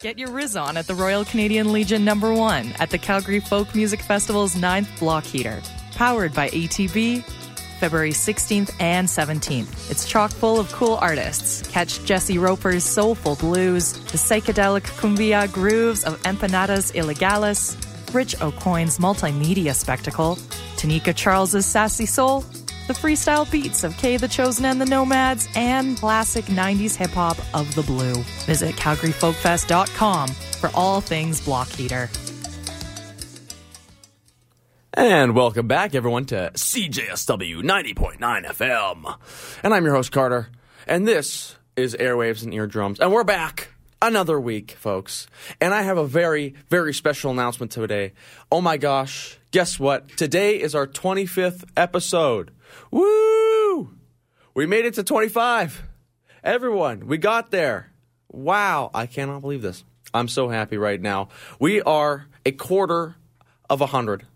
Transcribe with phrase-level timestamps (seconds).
[0.00, 3.74] Get your Riz on at the Royal Canadian Legion number one at the Calgary Folk
[3.74, 5.60] Music Festival's ninth block heater.
[5.96, 7.24] Powered by ATB,
[7.80, 9.90] February 16th and 17th.
[9.90, 11.66] It's chock full of cool artists.
[11.66, 17.74] Catch Jesse Roper's soulful blues, the psychedelic cumbia grooves of Empanadas Ilegales,
[18.14, 20.36] Rich O'Coin's multimedia spectacle,
[20.76, 22.44] Tanika Charles's sassy soul,
[22.88, 27.38] the freestyle beats of Kay the Chosen and the Nomads, and classic 90s hip hop
[27.54, 28.14] of the blue.
[28.46, 32.10] Visit CalgaryFolkFest.com for all things block heater.
[34.94, 39.16] And welcome back, everyone, to CJSW 90.9 FM.
[39.62, 40.48] And I'm your host, Carter.
[40.88, 42.98] And this is Airwaves and Eardrums.
[42.98, 43.68] And we're back
[44.02, 45.26] another week, folks.
[45.60, 48.12] And I have a very, very special announcement today.
[48.50, 50.08] Oh my gosh, guess what?
[50.16, 52.50] Today is our 25th episode.
[52.90, 53.90] Woo!
[54.54, 55.82] We made it to 25.
[56.42, 57.92] Everyone, we got there.
[58.28, 59.84] Wow, I cannot believe this.
[60.14, 61.28] I'm so happy right now.
[61.58, 63.16] We are a quarter
[63.68, 64.26] of a hundred.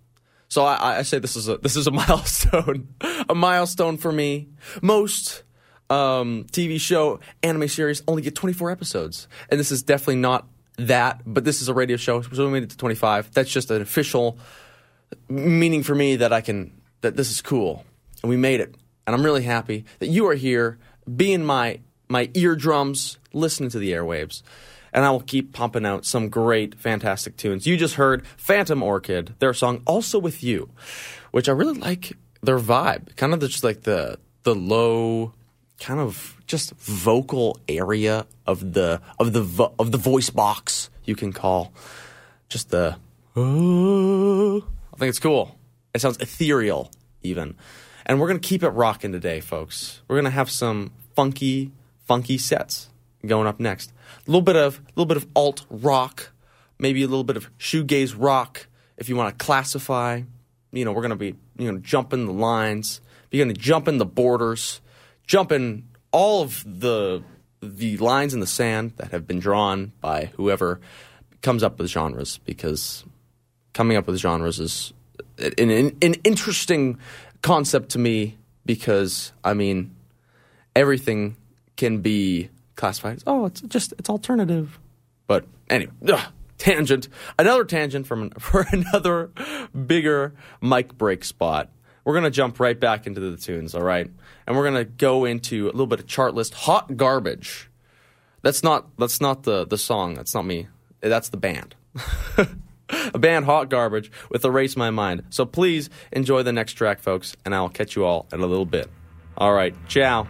[0.48, 2.88] So I, I say this is a this is a milestone,
[3.28, 4.48] a milestone for me.
[4.82, 5.44] Most
[5.88, 10.46] um, TV show anime series only get 24 episodes, and this is definitely not
[10.76, 11.22] that.
[11.24, 13.32] But this is a radio show, so we made it to 25.
[13.32, 14.38] That's just an official
[15.28, 17.84] meaning for me that I can that this is cool,
[18.22, 18.74] and we made it,
[19.06, 20.78] and I'm really happy that you are here,
[21.14, 24.42] being my my eardrums, listening to the airwaves
[24.92, 27.66] and I will keep pumping out some great, fantastic tunes.
[27.66, 30.70] You just heard Phantom Orchid, their song "Also with You,"
[31.30, 32.12] which I really like
[32.42, 35.32] their vibe, kind of just like the the low,
[35.80, 41.16] kind of just vocal area of the of the vo- of the voice box you
[41.16, 41.72] can call
[42.48, 42.96] just the.
[43.34, 44.58] Oh.
[44.94, 45.56] I think it's cool.
[45.94, 46.90] It sounds ethereal,
[47.22, 47.56] even.
[48.06, 50.02] And we're gonna keep it rocking today, folks.
[50.08, 51.72] We're gonna have some funky,
[52.06, 52.90] funky sets
[53.24, 53.92] going up next.
[54.26, 56.32] A little bit of a little bit of alt rock,
[56.78, 60.22] maybe a little bit of shoegaze rock, if you want to classify.
[60.72, 64.06] You know, we're gonna be you know jumping the lines, be gonna jump in the
[64.06, 64.80] borders,
[65.26, 67.22] jumping all of the
[67.60, 70.80] the lines in the sand that have been drawn by whoever
[71.42, 73.04] comes up with genres, because
[73.72, 74.92] coming up with genres is
[75.38, 76.98] an, an, an interesting
[77.42, 79.94] concept to me because I mean
[80.74, 81.36] everything
[81.76, 84.78] can be classified as oh it's just it's alternative.
[85.26, 87.08] But anyway ugh, tangent.
[87.38, 89.30] Another tangent from for another
[89.86, 91.70] bigger mic break spot.
[92.04, 94.10] We're gonna jump right back into the tunes all right?
[94.46, 96.54] And we're gonna go into a little bit of chart list.
[96.54, 97.68] Hot garbage.
[98.42, 100.14] That's not that's not the the song.
[100.14, 100.68] That's not me.
[101.00, 101.74] That's the band
[103.18, 105.24] band hot garbage with erase my mind.
[105.30, 108.66] So please enjoy the next track folks and i'll catch you all in a little
[108.66, 108.90] bit.
[109.36, 110.26] All right ciao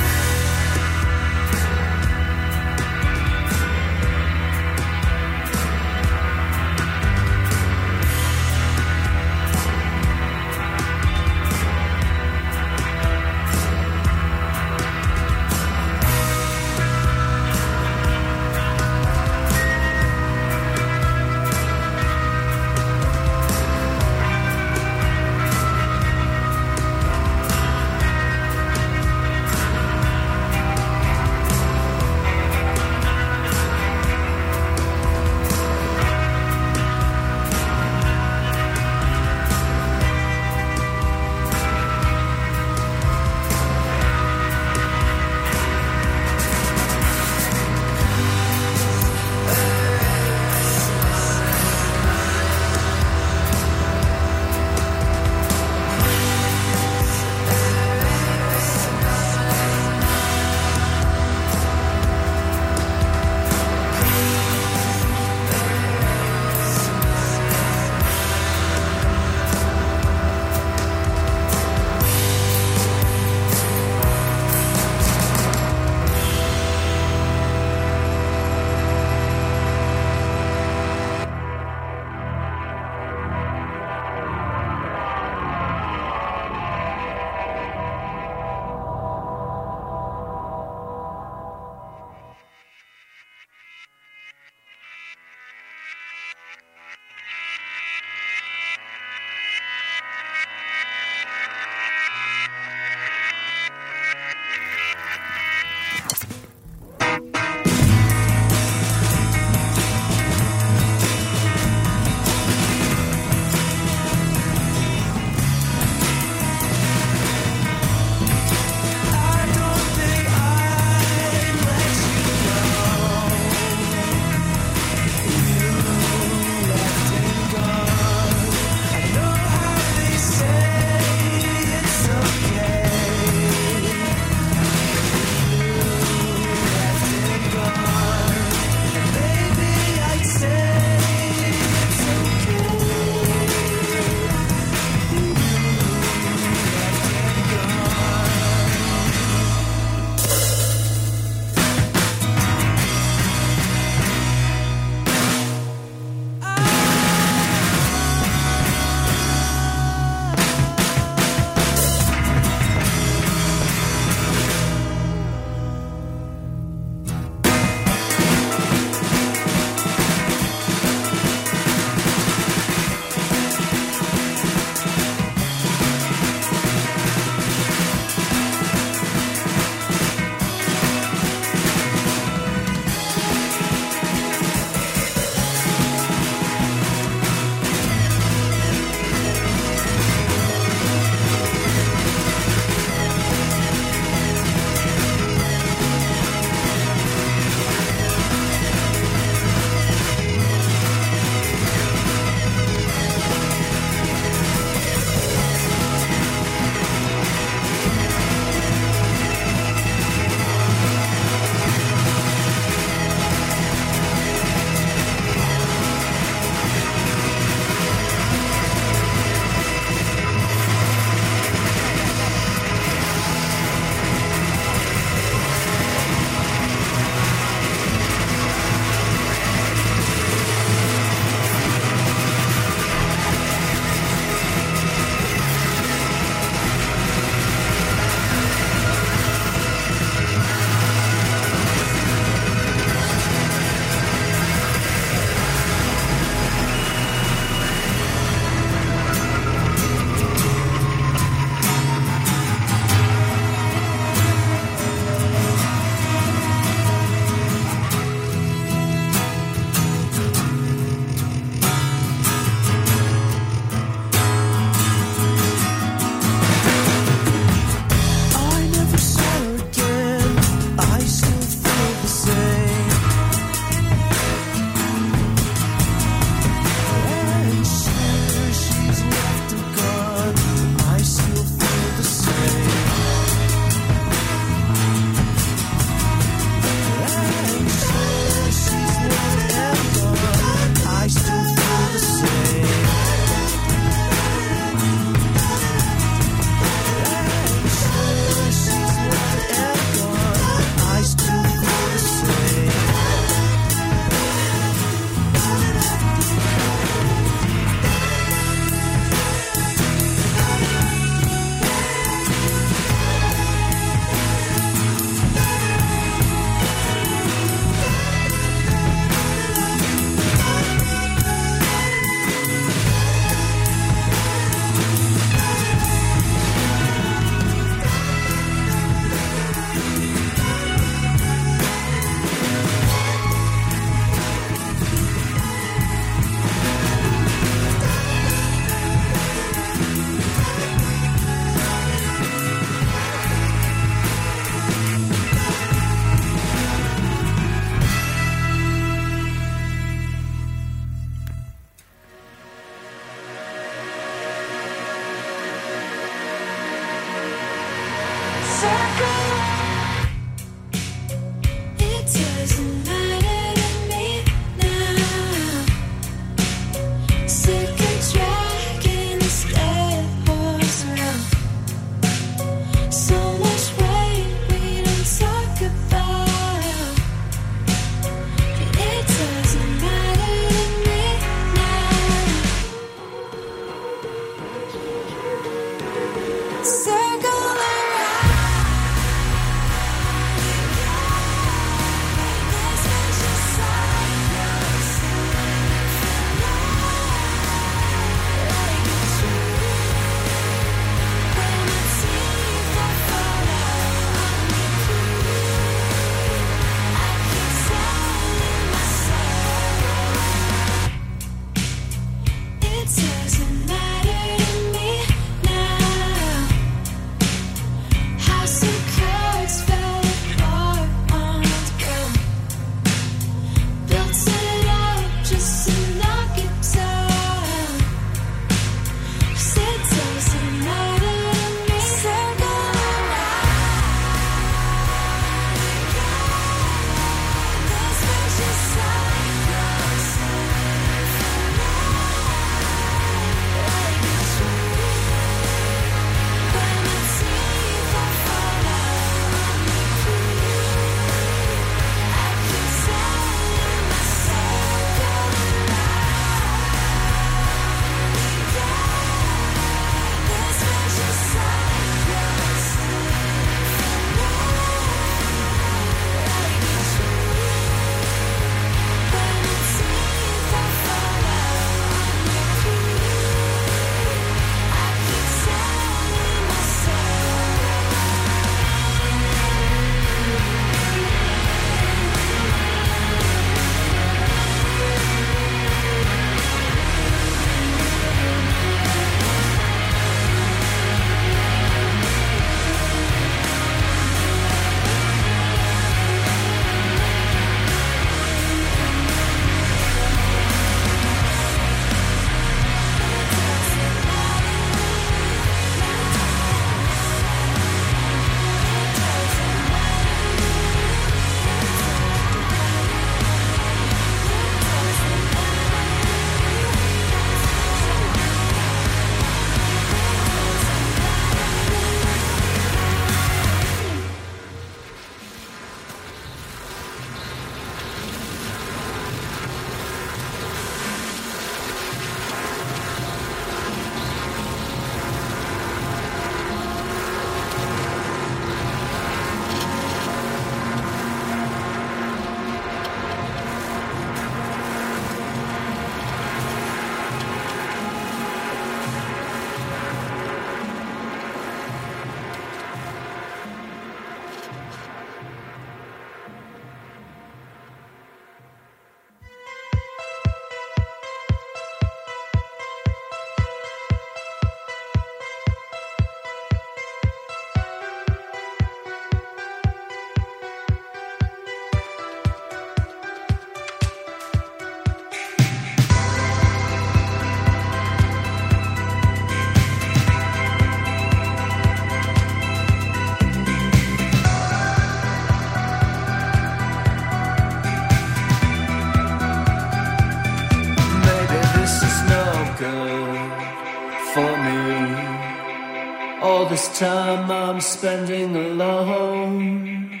[596.60, 600.00] this time I'm spending alone.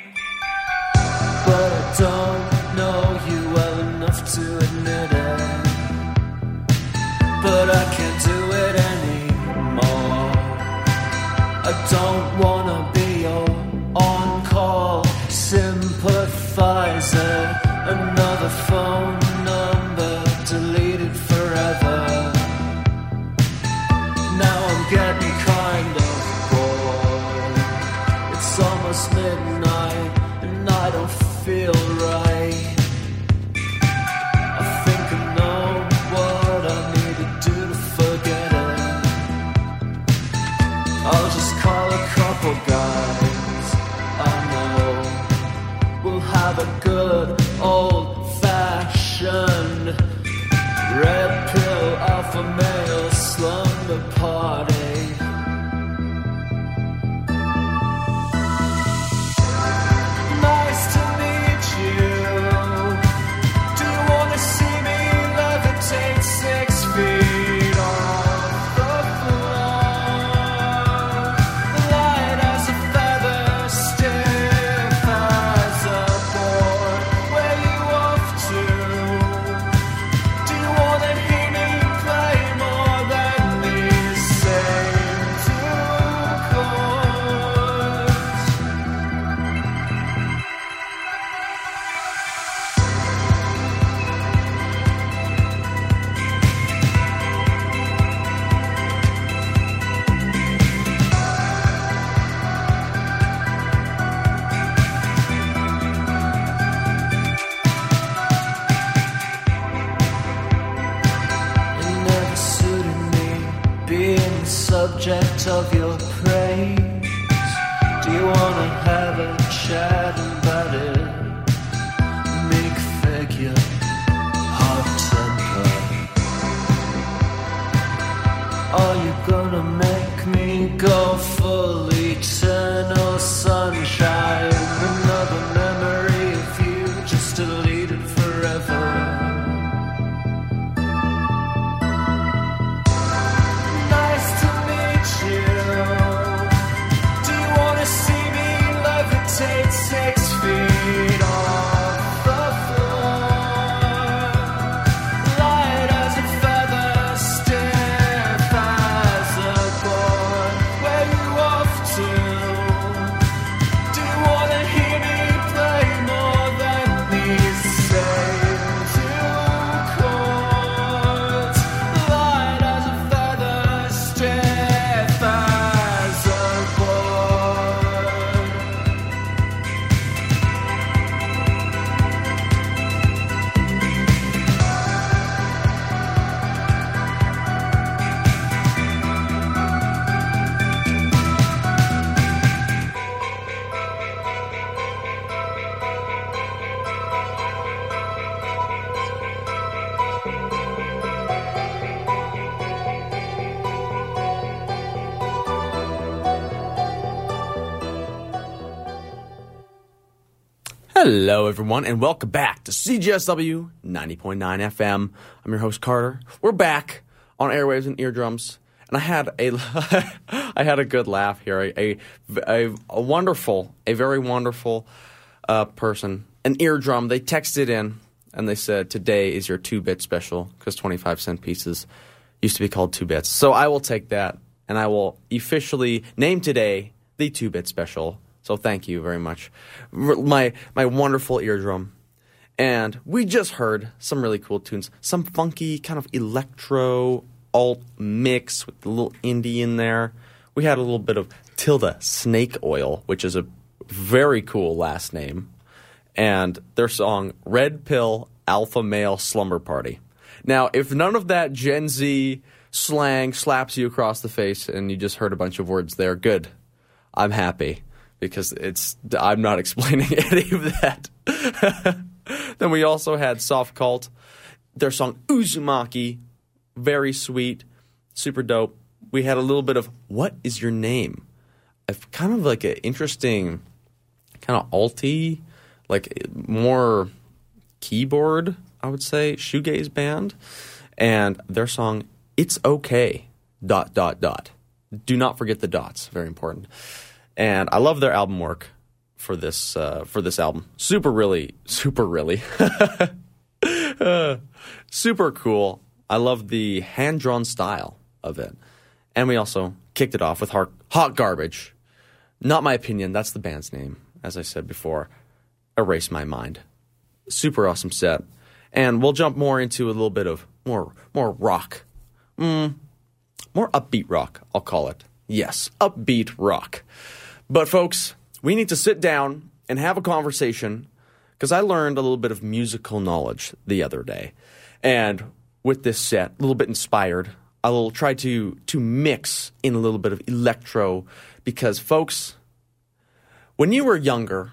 [1.46, 2.29] But I don't
[211.02, 215.10] Hello, everyone, and welcome back to CJSW 90.9 FM.
[215.42, 216.20] I'm your host Carter.
[216.42, 217.04] We're back
[217.38, 219.52] on airwaves and eardrums, and I had a
[220.28, 221.72] I had a good laugh here.
[221.74, 221.96] A
[222.46, 224.86] a, a wonderful, a very wonderful
[225.48, 227.08] uh, person, an eardrum.
[227.08, 227.98] They texted in
[228.34, 231.86] and they said, "Today is your two bit special because 25 cent pieces
[232.42, 234.36] used to be called two bits." So I will take that,
[234.68, 238.18] and I will officially name today the two bit special.
[238.50, 239.52] So thank you very much,
[239.92, 241.92] my my wonderful eardrum.
[242.58, 247.22] And we just heard some really cool tunes, some funky kind of electro
[247.54, 250.14] alt mix with a little indie in there.
[250.56, 253.46] We had a little bit of Tilda Snakeoil, which is a
[253.86, 255.50] very cool last name,
[256.16, 260.00] and their song Red Pill Alpha Male Slumber Party.
[260.42, 264.96] Now, if none of that Gen Z slang slaps you across the face and you
[264.96, 266.48] just heard a bunch of words there, good.
[267.14, 267.84] I'm happy
[268.20, 271.08] because it's I'm not explaining any of that.
[272.58, 274.08] then we also had Softcult,
[274.76, 276.18] their song Uzumaki,
[276.76, 277.64] very sweet,
[278.14, 278.76] super dope.
[279.10, 281.26] We had a little bit of What is your name?
[281.88, 283.60] A, kind of like an interesting,
[284.40, 285.40] kind of alty,
[285.88, 287.08] like more
[287.80, 290.34] keyboard, I would say, shoegaze band,
[290.96, 292.04] and their song
[292.36, 293.26] "It's Okay."
[293.64, 294.50] Dot dot dot.
[295.04, 296.08] Do not forget the dots.
[296.08, 296.66] Very important.
[297.40, 298.66] And I love their album work
[299.16, 300.68] for this uh, for this album.
[300.76, 302.42] Super really, super really,
[303.98, 304.36] uh,
[304.90, 305.80] super cool.
[306.10, 308.54] I love the hand drawn style of it.
[309.16, 311.74] And we also kicked it off with hot, hot garbage.
[312.42, 313.12] Not my opinion.
[313.12, 313.96] That's the band's name.
[314.22, 315.08] As I said before,
[315.78, 316.60] erase my mind.
[317.30, 318.22] Super awesome set.
[318.70, 321.84] And we'll jump more into a little bit of more more rock.
[322.38, 322.74] Mm,
[323.54, 325.04] more upbeat rock, I'll call it.
[325.26, 326.82] Yes, upbeat rock.
[327.50, 330.86] But folks, we need to sit down and have a conversation
[331.32, 334.32] because I learned a little bit of musical knowledge the other day.
[334.84, 335.32] And
[335.64, 337.30] with this set, a little bit inspired,
[337.64, 341.04] I will try to to mix in a little bit of electro
[341.42, 342.36] because folks,
[343.56, 344.52] when you were younger,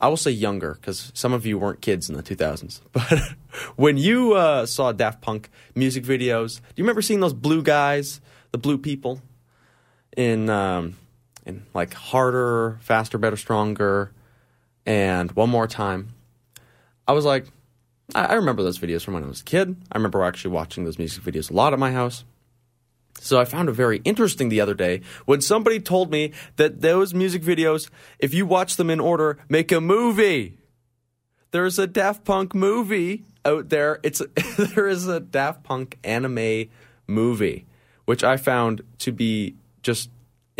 [0.00, 3.20] I will say younger because some of you weren't kids in the 2000s, but
[3.76, 8.20] when you uh, saw Daft Punk music videos, do you remember seeing those blue guys,
[8.50, 9.22] the blue people,
[10.16, 10.96] in um,
[11.46, 14.12] in like harder, faster, better, stronger,
[14.86, 16.14] and one more time?
[17.06, 17.46] I was like,
[18.14, 19.76] I, I remember those videos from when I was a kid.
[19.90, 22.24] I remember actually watching those music videos a lot at my house.
[23.20, 27.14] So I found it very interesting the other day when somebody told me that those
[27.14, 30.58] music videos, if you watch them in order, make a movie.
[31.50, 34.00] There's a Daft Punk movie out there.
[34.02, 34.22] It's
[34.56, 36.70] there is a Daft Punk anime
[37.06, 37.66] movie,
[38.06, 40.10] which I found to be just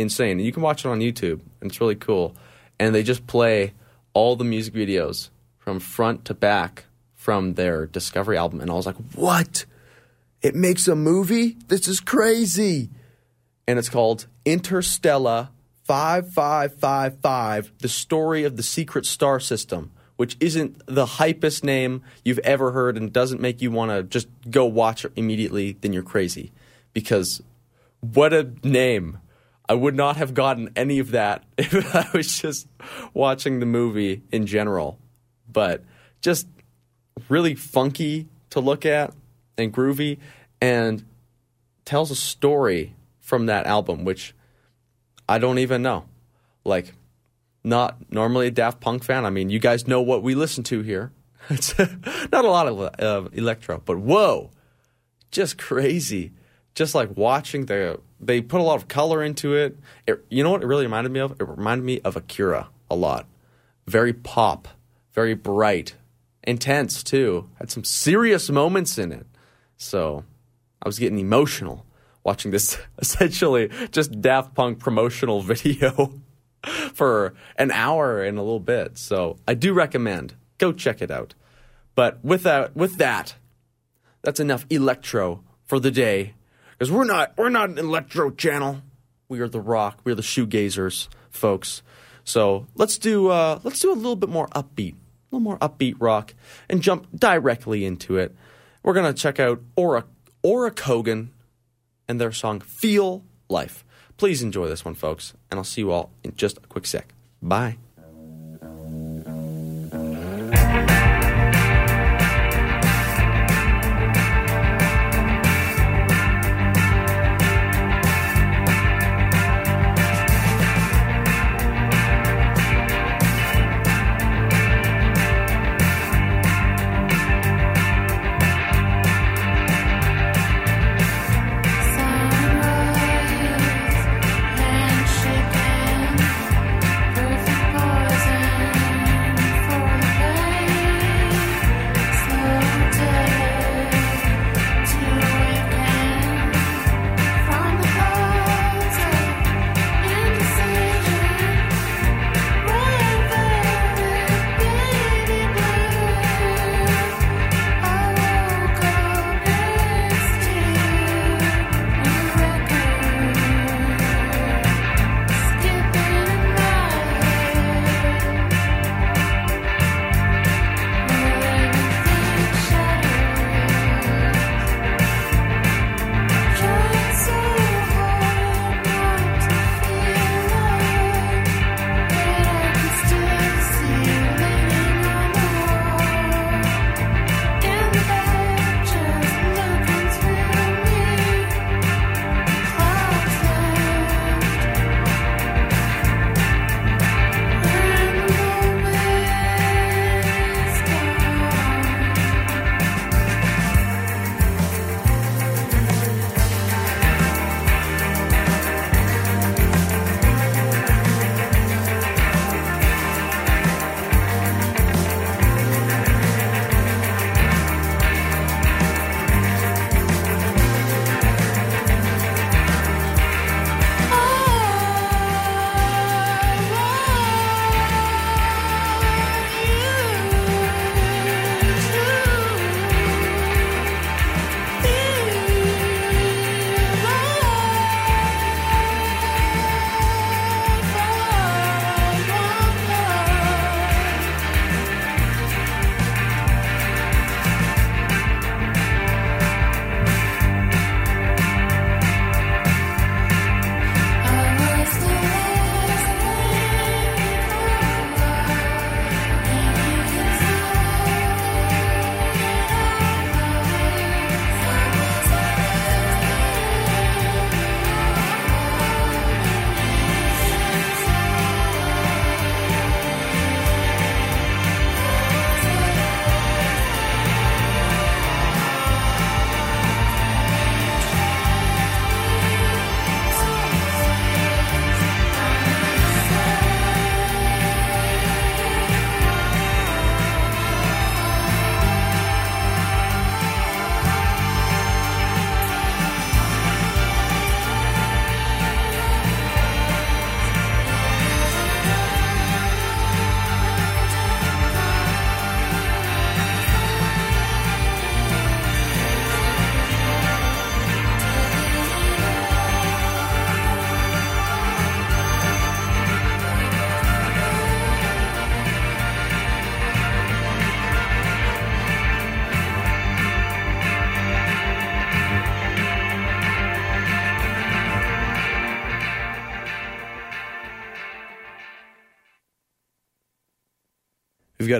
[0.02, 0.38] insane.
[0.38, 2.36] You can watch it on YouTube, and it's really cool.
[2.78, 3.72] And they just play
[4.12, 6.84] all the music videos from front to back
[7.14, 9.64] from their Discovery album, and I was like, "What?
[10.42, 11.56] It makes a movie?
[11.68, 12.90] This is crazy!"
[13.66, 15.50] And it's called Interstellar
[15.84, 22.72] 5555 The Story of the Secret Star System, which isn't the hypest name you've ever
[22.72, 26.52] heard and doesn't make you want to just go watch it immediately, then you're crazy.
[26.92, 27.42] Because
[28.00, 29.18] what a name!
[29.68, 32.66] I would not have gotten any of that if I was just
[33.14, 34.98] watching the movie in general.
[35.50, 35.84] But
[36.20, 36.46] just
[37.28, 39.14] really funky to look at
[39.58, 40.18] and groovy
[40.60, 41.04] and
[41.84, 44.34] tells a story from that album, which
[45.28, 46.06] I don't even know.
[46.64, 46.94] Like,
[47.64, 49.24] not normally a Daft Punk fan.
[49.24, 51.12] I mean, you guys know what we listen to here.
[51.50, 51.76] It's
[52.32, 54.52] not a lot of uh, electro, but whoa,
[55.32, 56.32] just crazy.
[56.74, 59.78] Just like watching the, they put a lot of color into it.
[60.06, 60.24] it.
[60.30, 61.32] You know what it really reminded me of?
[61.32, 63.26] It reminded me of Akira a lot.
[63.86, 64.68] Very pop,
[65.12, 65.96] very bright,
[66.42, 67.48] intense too.
[67.58, 69.26] Had some serious moments in it.
[69.76, 70.24] So
[70.82, 71.84] I was getting emotional
[72.24, 76.20] watching this essentially just Daft Punk promotional video
[76.94, 78.98] for an hour and a little bit.
[78.98, 81.34] So I do recommend go check it out.
[81.94, 83.34] But with that, with that,
[84.22, 86.34] that's enough electro for the day
[86.82, 88.82] because we're not we're not an electro channel.
[89.28, 90.00] We are the rock.
[90.02, 91.80] We're the shoegazers, folks.
[92.24, 94.96] So let's do uh, let's do a little bit more upbeat, a
[95.30, 96.34] little more upbeat rock,
[96.68, 98.34] and jump directly into it.
[98.82, 100.06] We're gonna check out Ora
[100.42, 101.30] Ora Cogan
[102.08, 103.84] and their song "Feel Life."
[104.16, 107.14] Please enjoy this one, folks, and I'll see you all in just a quick sec.
[107.40, 107.76] Bye.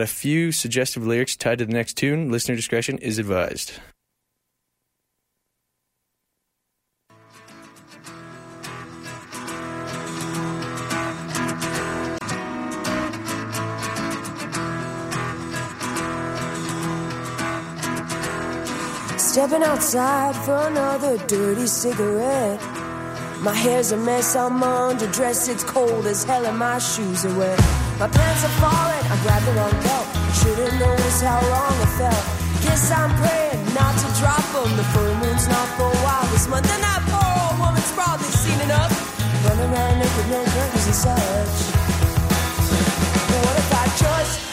[0.03, 2.31] A few suggestive lyrics tied to the next tune.
[2.31, 3.73] Listener discretion is advised.
[19.17, 22.61] Stepping outside for another dirty cigarette.
[23.41, 25.49] My hair's a mess, I'm underdressed.
[25.49, 27.82] It's cold as hell and my shoes are wet.
[28.03, 30.07] My pants are falling, I grabbed the wrong belt.
[30.35, 32.25] Should've noticed how wrong I felt.
[32.67, 34.75] Guess I'm praying not to drop them.
[34.75, 36.67] The full moon's not for a while this month.
[36.67, 38.91] And that poor old woman's probably seen enough.
[39.47, 41.57] Running around naked, no curtains and such.
[43.31, 44.52] But what if I just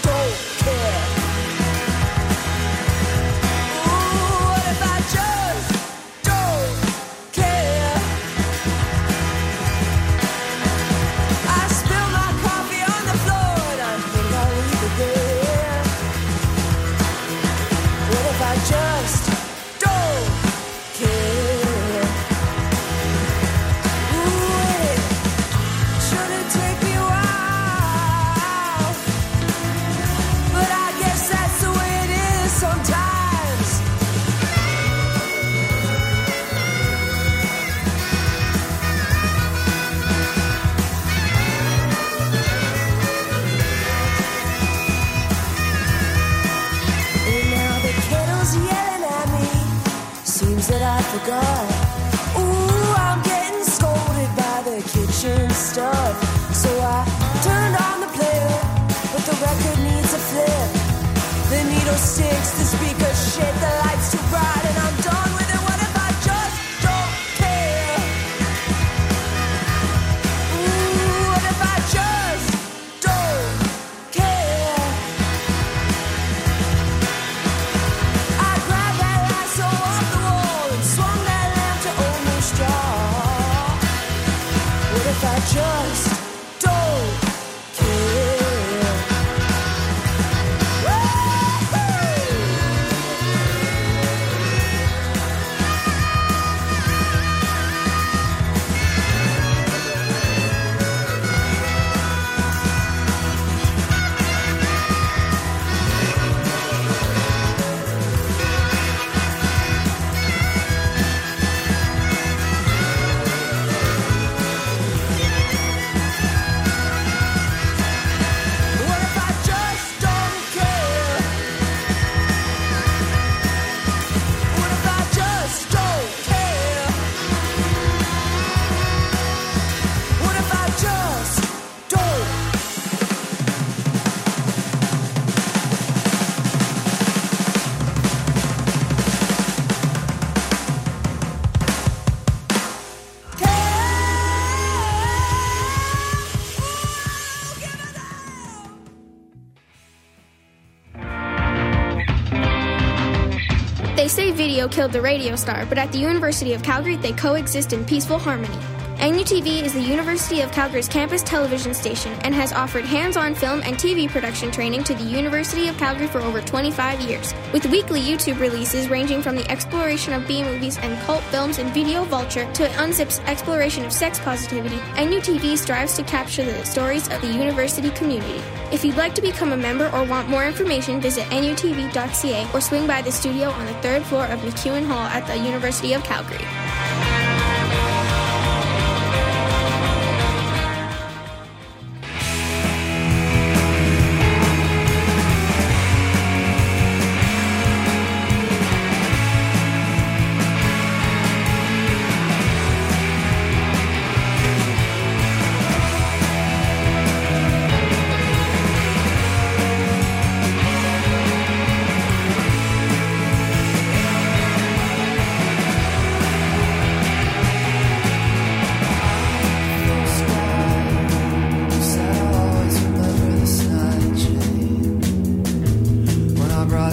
[154.69, 158.57] killed the radio star, but at the University of Calgary, they coexist in peaceful harmony.
[158.99, 163.61] NUTV is the University of Calgary's campus television station and has offered hands on film
[163.63, 167.33] and TV production training to the University of Calgary for over 25 years.
[167.53, 171.67] With weekly YouTube releases ranging from the exploration of B movies and cult films in
[171.69, 177.21] Video Vulture to Unzip's exploration of sex positivity, NUTV strives to capture the stories of
[177.21, 178.41] the university community.
[178.71, 182.85] If you'd like to become a member or want more information, visit nutv.ca or swing
[182.85, 186.45] by the studio on the third floor of MacEwan Hall at the University of Calgary.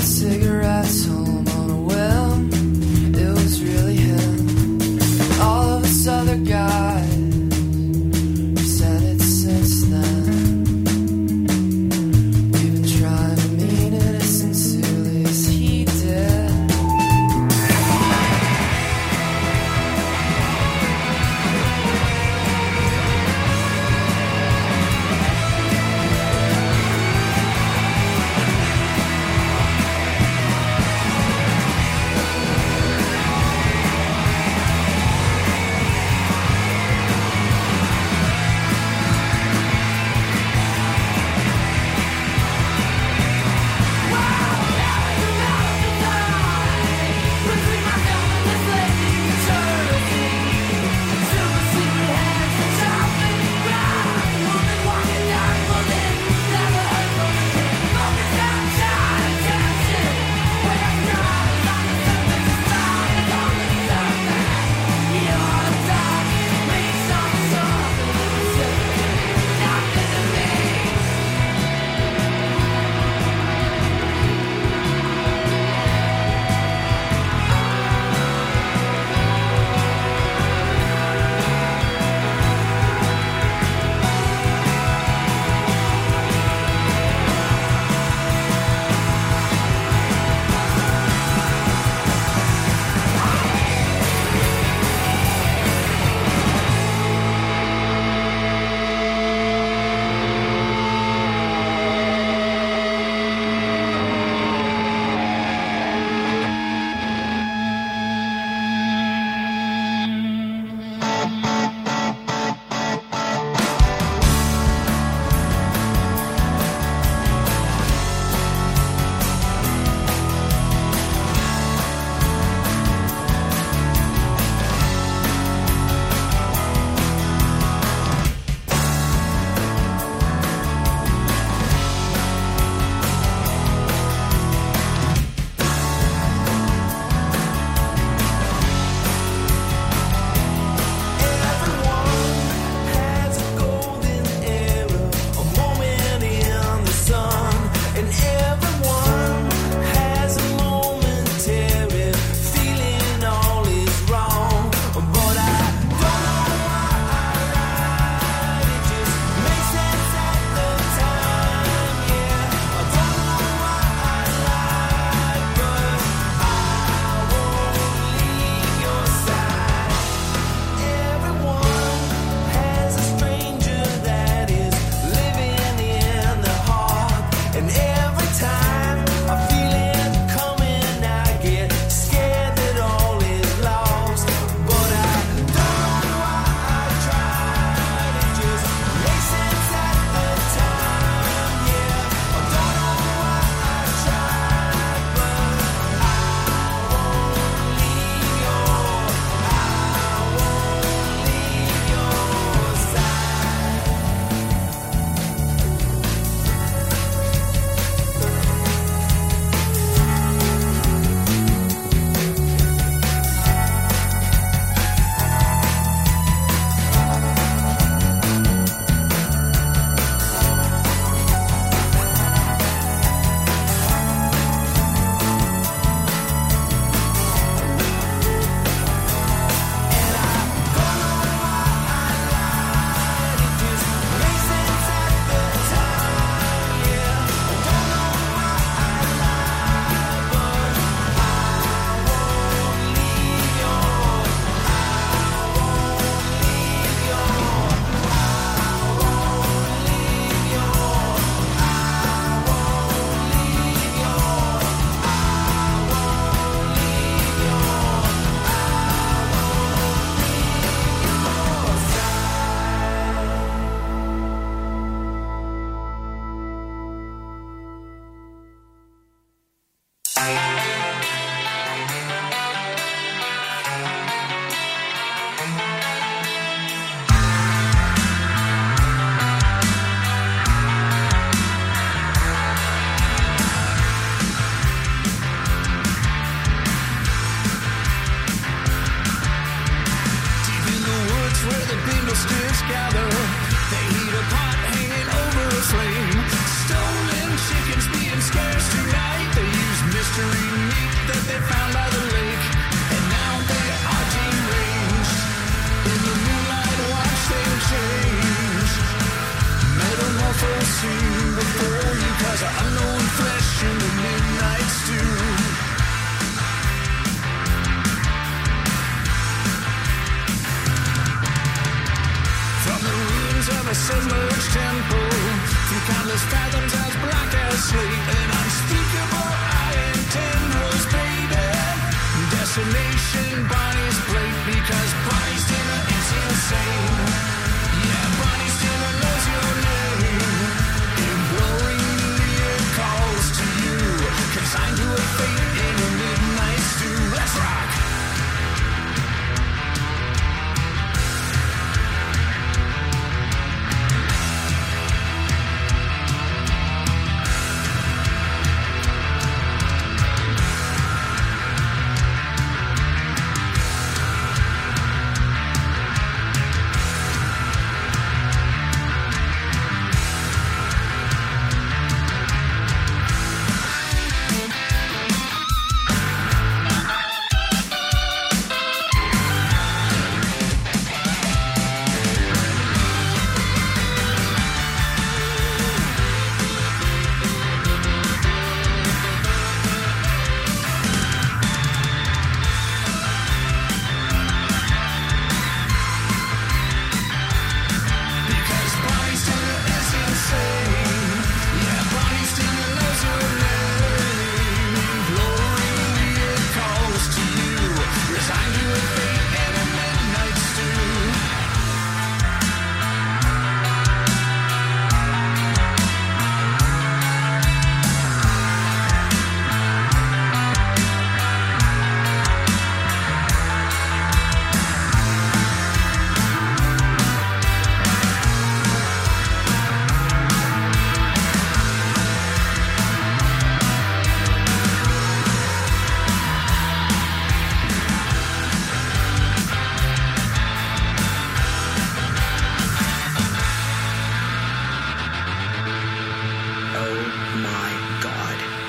[0.02, 1.45] Cigarettes home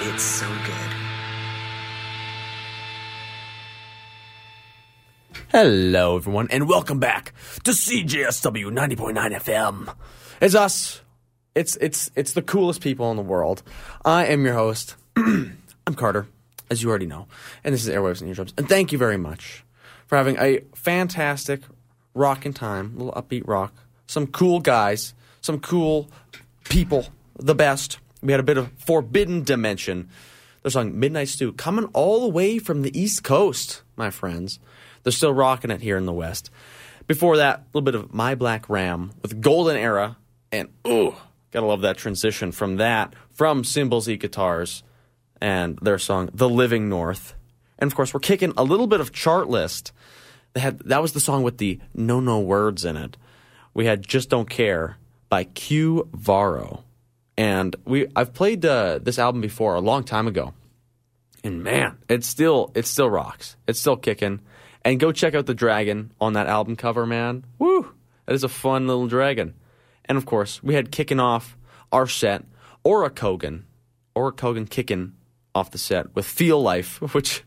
[0.08, 0.94] it's so good.
[5.50, 7.34] Hello, everyone, and welcome back
[7.64, 9.94] to CJSW 90.9 FM.
[10.40, 11.02] It's us.
[11.56, 13.64] It's it's it's the coolest people in the world.
[14.06, 14.96] I am your host.
[15.18, 16.28] I'm Carter,
[16.70, 17.28] as you already know,
[17.64, 18.54] and this is Airwaves and Eardrums.
[18.58, 19.66] And thank you very much
[20.06, 21.62] for having a fantastic
[22.14, 23.74] rockin' time, a little upbeat rock,
[24.06, 26.10] some cool guys, some cool
[26.64, 28.00] people, the best.
[28.28, 30.10] We had a bit of Forbidden Dimension.
[30.62, 34.60] Their song Midnight Stew coming all the way from the East Coast, my friends.
[35.02, 36.50] They're still rocking it here in the West.
[37.08, 40.18] Before that, a little bit of My Black Ram with Golden Era,
[40.52, 41.16] and ooh,
[41.52, 44.84] gotta love that transition from that, from Symbols E Guitars
[45.40, 47.34] and their song The Living North.
[47.80, 49.94] And of course, we're kicking a little bit of chart list.
[50.52, 53.16] They had that was the song with the no no words in it.
[53.74, 54.98] We had Just Don't Care
[55.30, 56.84] by Kue Varo.
[57.38, 60.54] And we I've played uh, this album before a long time ago.
[61.44, 63.56] And man, it still it still rocks.
[63.68, 64.42] It's still kicking.
[64.84, 67.46] And go check out the dragon on that album cover, man.
[67.60, 67.94] Woo!
[68.26, 69.54] That is a fun little dragon.
[70.06, 71.58] And of course, we had kicking off
[71.92, 72.44] our set,
[72.84, 73.66] Ora Cogan.
[74.16, 75.14] Ora Cogan kicking
[75.54, 77.44] off the set with Feel Life, which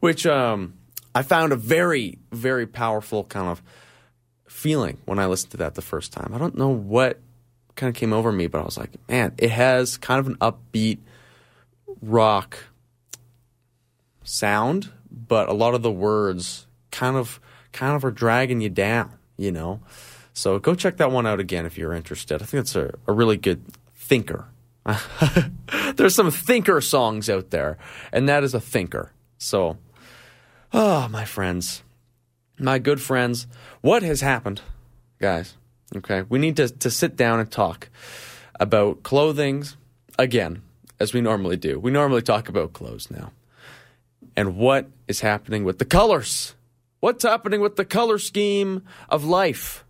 [0.00, 0.74] which um
[1.14, 3.62] I found a very, very powerful kind of
[4.46, 6.32] feeling when I listened to that the first time.
[6.34, 7.20] I don't know what
[7.78, 10.34] kind of came over me, but I was like, man, it has kind of an
[10.36, 10.98] upbeat
[12.02, 12.58] rock
[14.24, 17.40] sound, but a lot of the words kind of
[17.72, 19.80] kind of are dragging you down, you know.
[20.34, 22.42] So go check that one out again if you're interested.
[22.42, 23.64] I think it's a, a really good
[23.94, 24.46] thinker.
[25.96, 27.78] There's some thinker songs out there,
[28.12, 29.12] and that is a thinker.
[29.38, 29.78] So,
[30.72, 31.82] oh, my friends,
[32.58, 33.46] my good friends,
[33.82, 34.62] what has happened,
[35.20, 35.56] guys?
[35.96, 37.88] Okay, we need to, to sit down and talk
[38.60, 39.64] about clothing
[40.18, 40.62] again,
[41.00, 41.78] as we normally do.
[41.78, 43.32] We normally talk about clothes now.
[44.36, 46.54] And what is happening with the colors?
[47.00, 49.84] What's happening with the color scheme of life?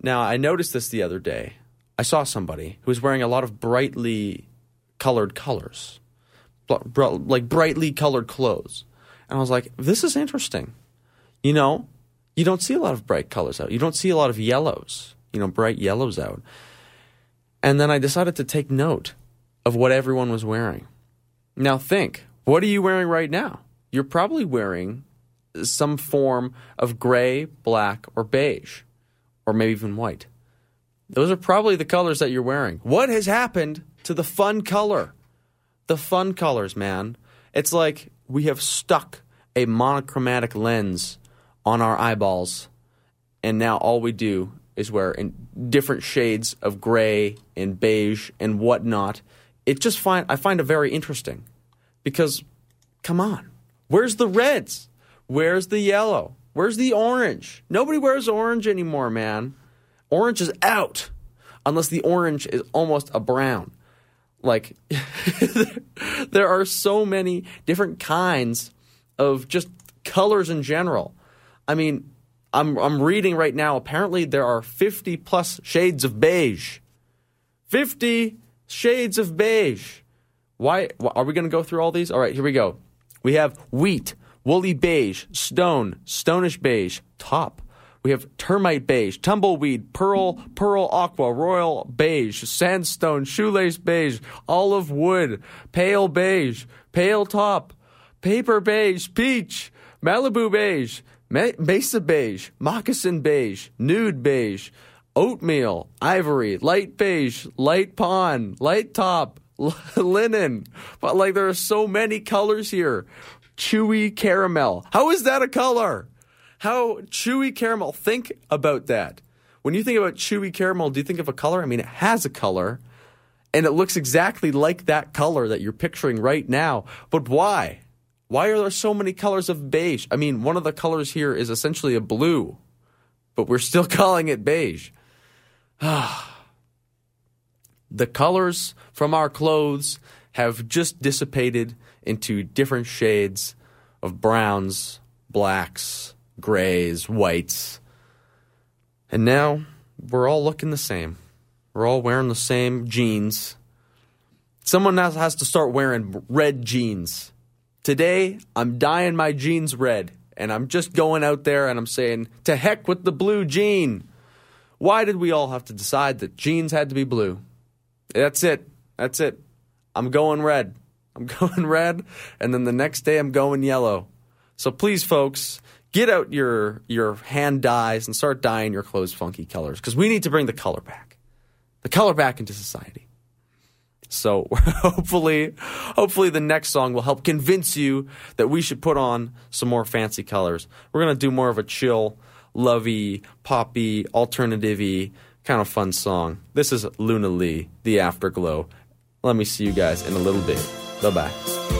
[0.00, 1.54] Now, I noticed this the other day.
[1.98, 4.46] I saw somebody who was wearing a lot of brightly
[4.98, 6.00] colored colors,
[6.68, 8.84] like brightly colored clothes.
[9.28, 10.74] And I was like, this is interesting.
[11.42, 11.88] You know,
[12.36, 13.72] you don't see a lot of bright colors out.
[13.72, 16.42] You don't see a lot of yellows, you know, bright yellows out.
[17.62, 19.14] And then I decided to take note
[19.64, 20.86] of what everyone was wearing.
[21.56, 23.60] Now, think what are you wearing right now?
[23.90, 25.04] You're probably wearing
[25.64, 28.82] some form of gray, black, or beige,
[29.46, 30.26] or maybe even white.
[31.08, 32.80] Those are probably the colors that you're wearing.
[32.82, 35.14] What has happened to the fun color?
[35.86, 37.16] The fun colors, man.
[37.54, 39.22] It's like we have stuck
[39.54, 41.18] a monochromatic lens
[41.66, 42.68] on our eyeballs,
[43.42, 45.34] and now all we do is wear in
[45.68, 49.20] different shades of gray and beige and whatnot
[49.66, 51.44] it just find I find it very interesting
[52.04, 52.42] because
[53.02, 53.50] come on,
[53.88, 54.88] where's the reds?
[55.26, 56.36] Where's the yellow?
[56.52, 57.64] Where's the orange?
[57.68, 59.54] Nobody wears orange anymore, man.
[60.08, 61.10] Orange is out
[61.66, 63.72] unless the orange is almost a brown.
[64.40, 64.76] Like
[66.30, 68.70] there are so many different kinds
[69.18, 69.68] of just
[70.04, 71.12] colors in general.
[71.68, 72.12] I mean,
[72.52, 76.80] I'm I'm reading right now apparently there are 50 plus shades of beige.
[77.68, 80.00] 50 shades of beige.
[80.56, 82.10] Why are we going to go through all these?
[82.10, 82.78] All right, here we go.
[83.22, 84.14] We have wheat,
[84.44, 87.60] woolly beige, stone, stonish beige, top.
[88.02, 95.42] We have termite beige, tumbleweed, pearl, pearl aqua, royal beige, sandstone, shoelace beige, olive wood,
[95.72, 97.72] pale beige, pale top,
[98.20, 104.70] paper beige, peach, Malibu beige, mesa beige, moccasin beige, nude beige,
[105.14, 109.40] oatmeal, ivory, light beige, light pawn, light top,
[109.96, 110.66] linen.
[111.00, 113.06] But like there are so many colors here.
[113.56, 114.86] Chewy caramel.
[114.92, 116.08] How is that a color?
[116.58, 117.92] How chewy caramel?
[117.92, 119.20] Think about that.
[119.62, 121.62] When you think about chewy caramel, do you think of a color?
[121.62, 122.78] I mean, it has a color,
[123.52, 126.84] and it looks exactly like that color that you're picturing right now.
[127.10, 127.80] But why?
[128.28, 130.06] Why are there so many colors of beige?
[130.10, 132.58] I mean, one of the colors here is essentially a blue,
[133.34, 134.90] but we're still calling it beige.
[135.80, 136.46] Ah.
[137.90, 140.00] the colors from our clothes
[140.32, 143.54] have just dissipated into different shades
[144.02, 147.80] of browns, blacks, grays, whites.
[149.10, 149.66] And now
[149.98, 151.18] we're all looking the same.
[151.74, 153.56] We're all wearing the same jeans.
[154.64, 157.32] Someone else has to start wearing red jeans.
[157.86, 162.26] Today, I'm dyeing my jeans red, and I'm just going out there and I'm saying,
[162.42, 164.08] to heck with the blue jean.
[164.78, 167.38] Why did we all have to decide that jeans had to be blue?
[168.12, 168.68] That's it.
[168.96, 169.38] That's it.
[169.94, 170.74] I'm going red.
[171.14, 172.04] I'm going red,
[172.40, 174.08] and then the next day I'm going yellow.
[174.56, 175.60] So please, folks,
[175.92, 180.08] get out your your hand dyes and start dyeing your clothes funky colors because we
[180.08, 181.18] need to bring the color back,
[181.82, 183.05] the color back into society.
[184.08, 189.32] So hopefully, hopefully the next song will help convince you that we should put on
[189.50, 190.68] some more fancy colors.
[190.92, 192.18] We're gonna do more of a chill,
[192.54, 195.10] lovey, poppy, alternative
[195.44, 196.40] kind of fun song.
[196.54, 198.68] This is Luna Li, The Afterglow.
[199.22, 200.60] Let me see you guys in a little bit.
[201.02, 201.75] Bye bye.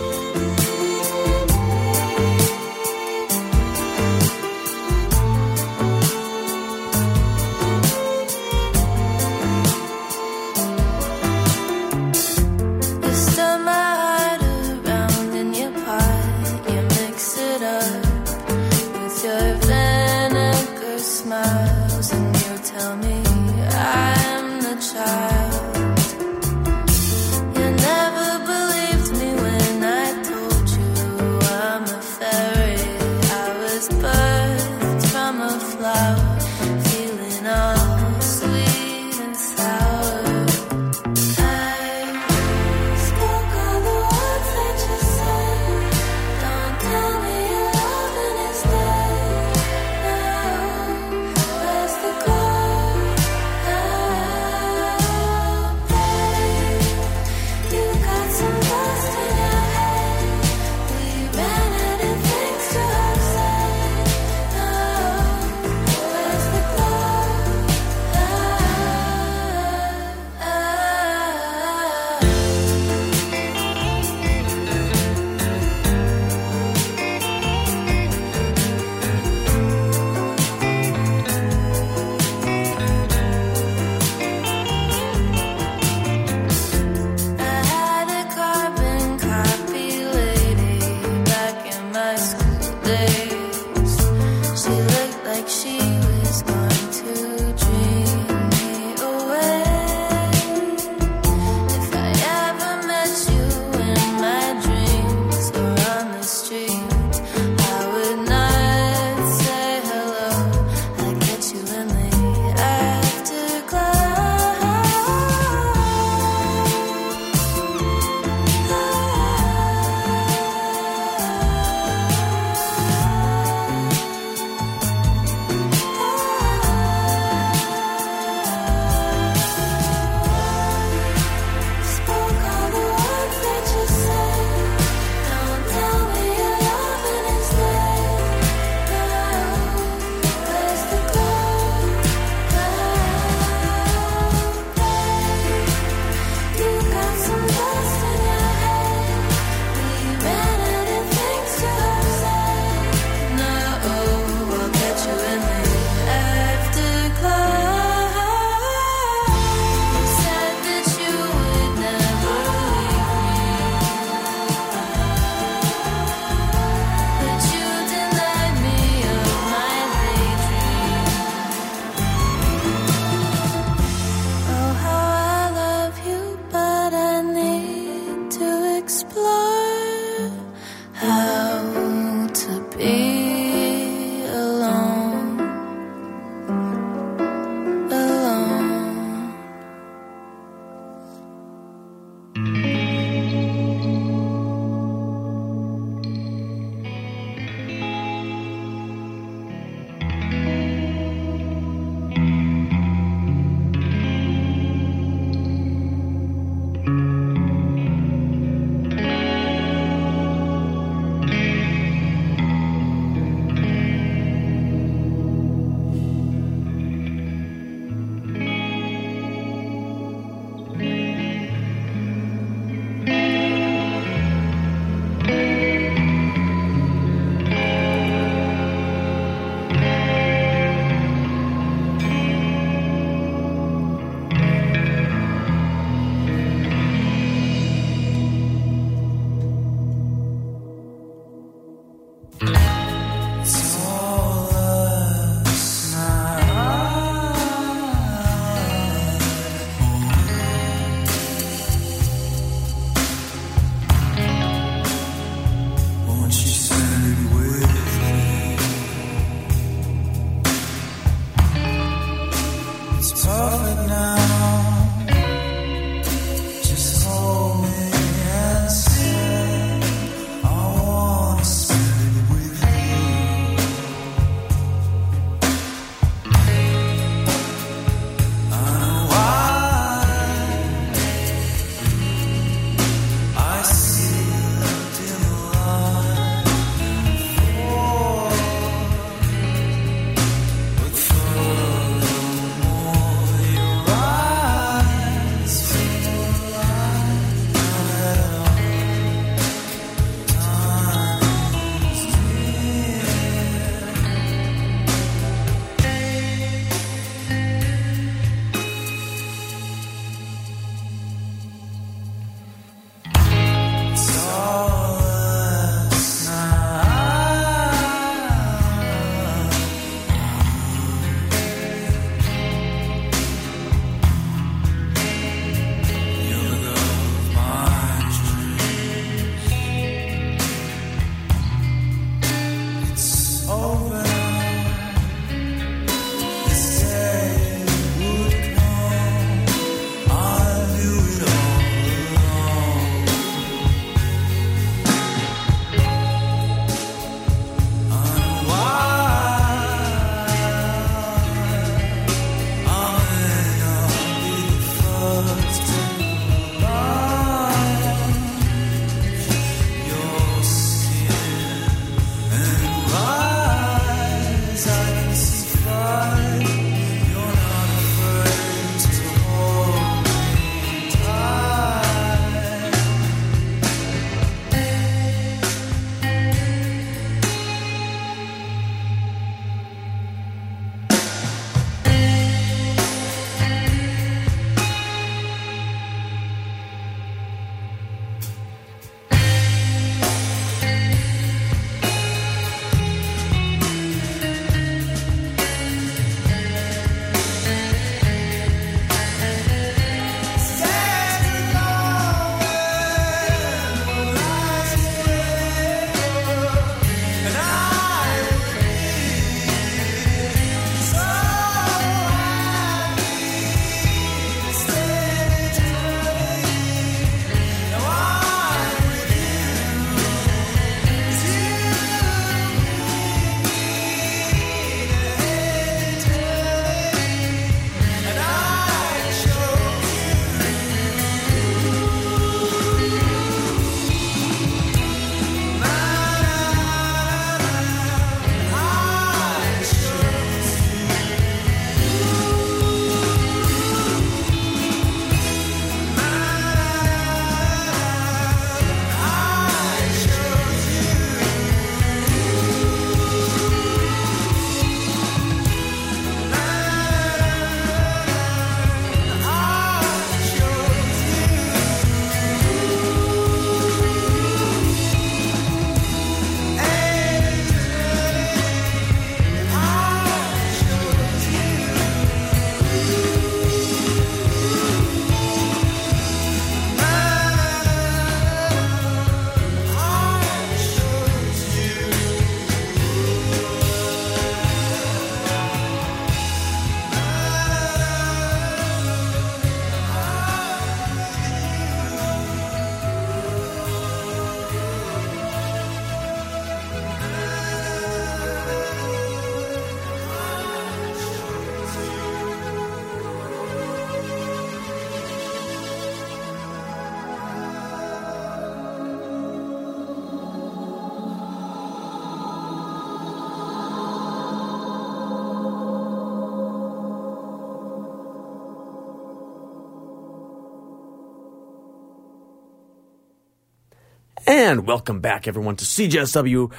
[524.56, 526.50] And welcome back, everyone, to CJSW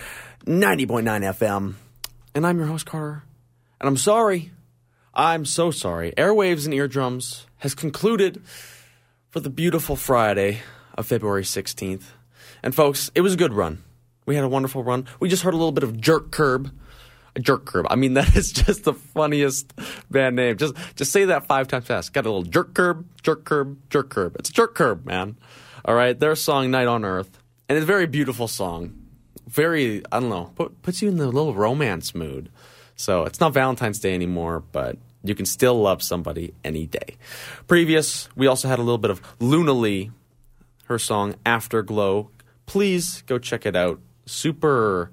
[0.45, 1.73] 90.9 FM.
[2.35, 3.23] And I'm your host, Carter.
[3.81, 4.51] And I'm sorry.
[5.15, 6.11] I'm so sorry.
[6.15, 8.43] Airwaves and Eardrums has concluded
[9.29, 10.59] for the beautiful Friday
[10.95, 12.03] of February 16th.
[12.61, 13.83] And folks, it was a good run.
[14.27, 15.07] We had a wonderful run.
[15.19, 16.71] We just heard a little bit of Jerkcurb.
[17.35, 17.87] A Jerkcurb.
[17.89, 19.73] I mean, that is just the funniest
[20.11, 20.57] band name.
[20.57, 22.13] Just just say that five times fast.
[22.13, 24.35] Got a little Jerkcurb, jerk curb, Jerkcurb.
[24.35, 25.35] It's Jerkcurb, man.
[25.83, 28.93] All right, their song "Night on Earth," and it's a very beautiful song.
[29.47, 32.49] Very, I don't know, put, puts you in the little romance mood.
[32.95, 37.17] So it's not Valentine's Day anymore, but you can still love somebody any day.
[37.67, 40.11] Previous, we also had a little bit of Luna Li,
[40.85, 42.29] her song "Afterglow."
[42.65, 43.99] Please go check it out.
[44.25, 45.11] Super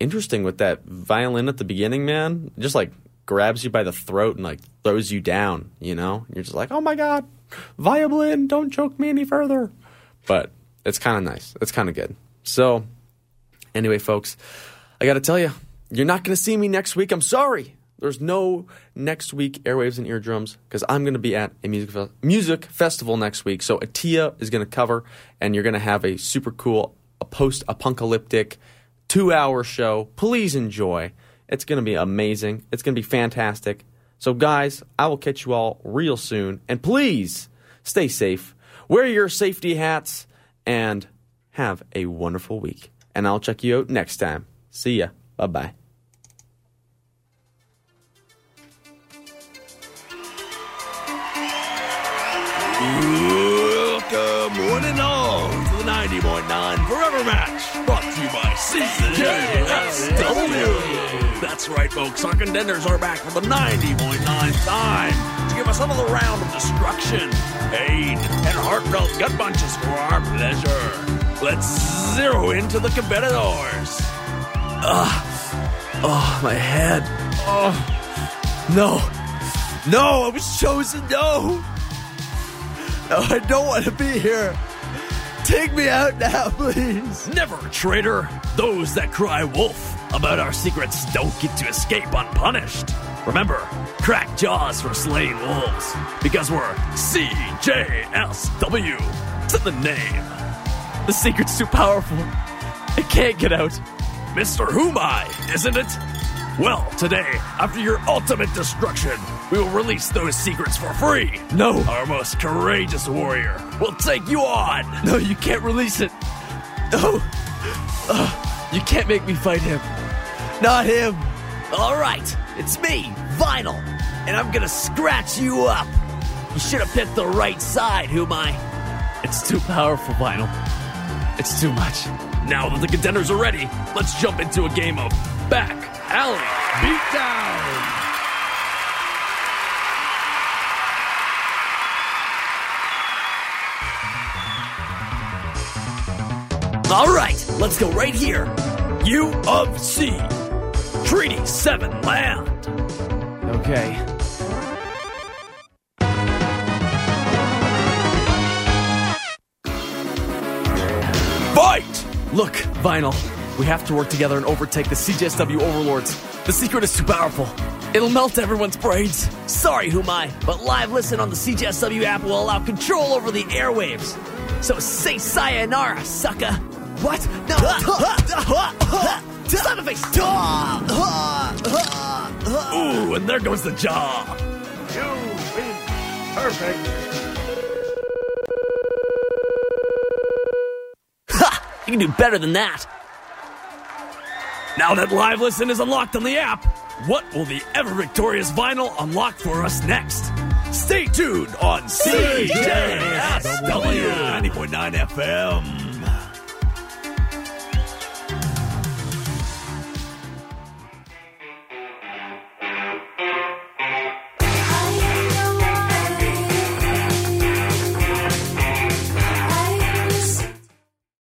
[0.00, 2.50] interesting with that violin at the beginning, man.
[2.58, 2.92] Just like
[3.26, 6.24] grabs you by the throat and like throws you down, you know?
[6.32, 7.26] You're just like, oh my God,
[7.78, 9.70] violin, don't choke me any further.
[10.26, 10.52] But
[10.86, 11.54] it's kind of nice.
[11.60, 12.16] It's kind of good.
[12.44, 12.84] So,
[13.74, 14.36] anyway, folks,
[15.00, 15.52] I got to tell you,
[15.90, 17.12] you're not going to see me next week.
[17.12, 17.74] I'm sorry.
[17.98, 21.90] There's no next week airwaves and eardrums because I'm going to be at a music
[21.90, 23.62] fe- music festival next week.
[23.62, 25.04] So Atia is going to cover,
[25.40, 28.58] and you're going to have a super cool, a post-apocalyptic
[29.08, 30.08] two hour show.
[30.16, 31.12] Please enjoy.
[31.48, 32.64] It's going to be amazing.
[32.70, 33.84] It's going to be fantastic.
[34.18, 36.60] So, guys, I will catch you all real soon.
[36.68, 37.48] And please
[37.82, 38.54] stay safe,
[38.88, 40.26] wear your safety hats,
[40.66, 41.06] and
[41.50, 42.90] have a wonderful week.
[43.14, 44.46] And I'll check you out next time.
[44.70, 45.08] See ya.
[45.36, 45.72] Bye bye.
[53.26, 59.26] Welcome, one and all, to the 90.9 Forever Match, brought to you by CJSW.
[61.40, 62.24] That's right, folks.
[62.24, 67.30] Our contenders are back for the 90.9 time to give us another round of destruction,
[67.70, 71.44] pain, and heartfelt gut punches for our pleasure.
[71.44, 74.00] Let's zero into the competitors.
[76.02, 77.02] Oh, my head.
[77.46, 77.72] Oh,
[78.74, 78.96] no.
[79.90, 81.06] No, I was chosen.
[81.08, 81.62] No.
[83.10, 84.58] No, I don't want to be here.
[85.44, 87.28] Take me out now, please.
[87.28, 88.28] Never, traitor.
[88.56, 92.90] Those that cry wolf about our secrets don't get to escape unpunished.
[93.26, 93.58] Remember,
[94.02, 98.98] crack jaws for slaying wolves, because we're CJSW
[99.48, 100.24] to the name.
[101.06, 102.18] The secret's too powerful.
[102.96, 103.72] It can't get out.
[104.34, 104.66] Mr.
[104.66, 105.86] Humai, isn't it?
[106.58, 107.26] Well, today,
[107.58, 109.12] after your ultimate destruction,
[109.50, 111.40] we will release those secrets for free.
[111.52, 111.82] No.
[111.84, 115.04] Our most courageous warrior will take you on.
[115.04, 116.10] No, you can't release it.
[116.92, 117.20] No.
[118.72, 119.80] You can't make me fight him.
[120.62, 121.16] Not him.
[121.76, 123.04] All right, it's me,
[123.36, 123.76] Vinyl,
[124.26, 125.86] and I'm gonna scratch you up.
[126.54, 128.54] You should have picked the right side, Humai.
[129.24, 130.48] It's too powerful, Vinyl.
[131.38, 132.06] It's too much.
[132.48, 135.10] Now that the contenders are ready, let's jump into a game of
[135.50, 135.76] Back
[136.08, 136.38] Alley
[136.80, 137.95] Beatdown.
[146.88, 148.44] All right, let's go right here.
[149.04, 150.16] U of C.
[151.04, 152.48] Treaty 7 Land.
[153.56, 153.94] Okay.
[161.56, 162.04] Fight!
[162.32, 162.52] Look,
[162.84, 166.16] Vinyl, we have to work together and overtake the CJSW overlords.
[166.44, 167.48] The secret is too powerful.
[167.96, 169.28] It'll melt everyone's brains.
[169.50, 174.16] Sorry, Humai, but live listen on the CJSW app will allow control over the airwaves.
[174.62, 176.56] So say sayonara, sucker.
[177.02, 177.28] What?
[177.48, 177.56] No.
[179.66, 180.04] Son of a face.
[182.74, 184.24] Ooh, and there goes the jaw.
[191.30, 191.82] Ha!
[191.86, 192.84] You can do better than that.
[194.78, 196.64] Now that Live Listen is unlocked on the app,
[197.06, 200.32] what will the ever victorious vinyl unlock for us next?
[200.72, 202.50] Stay tuned on CJSW
[204.50, 205.85] 90.9 FM.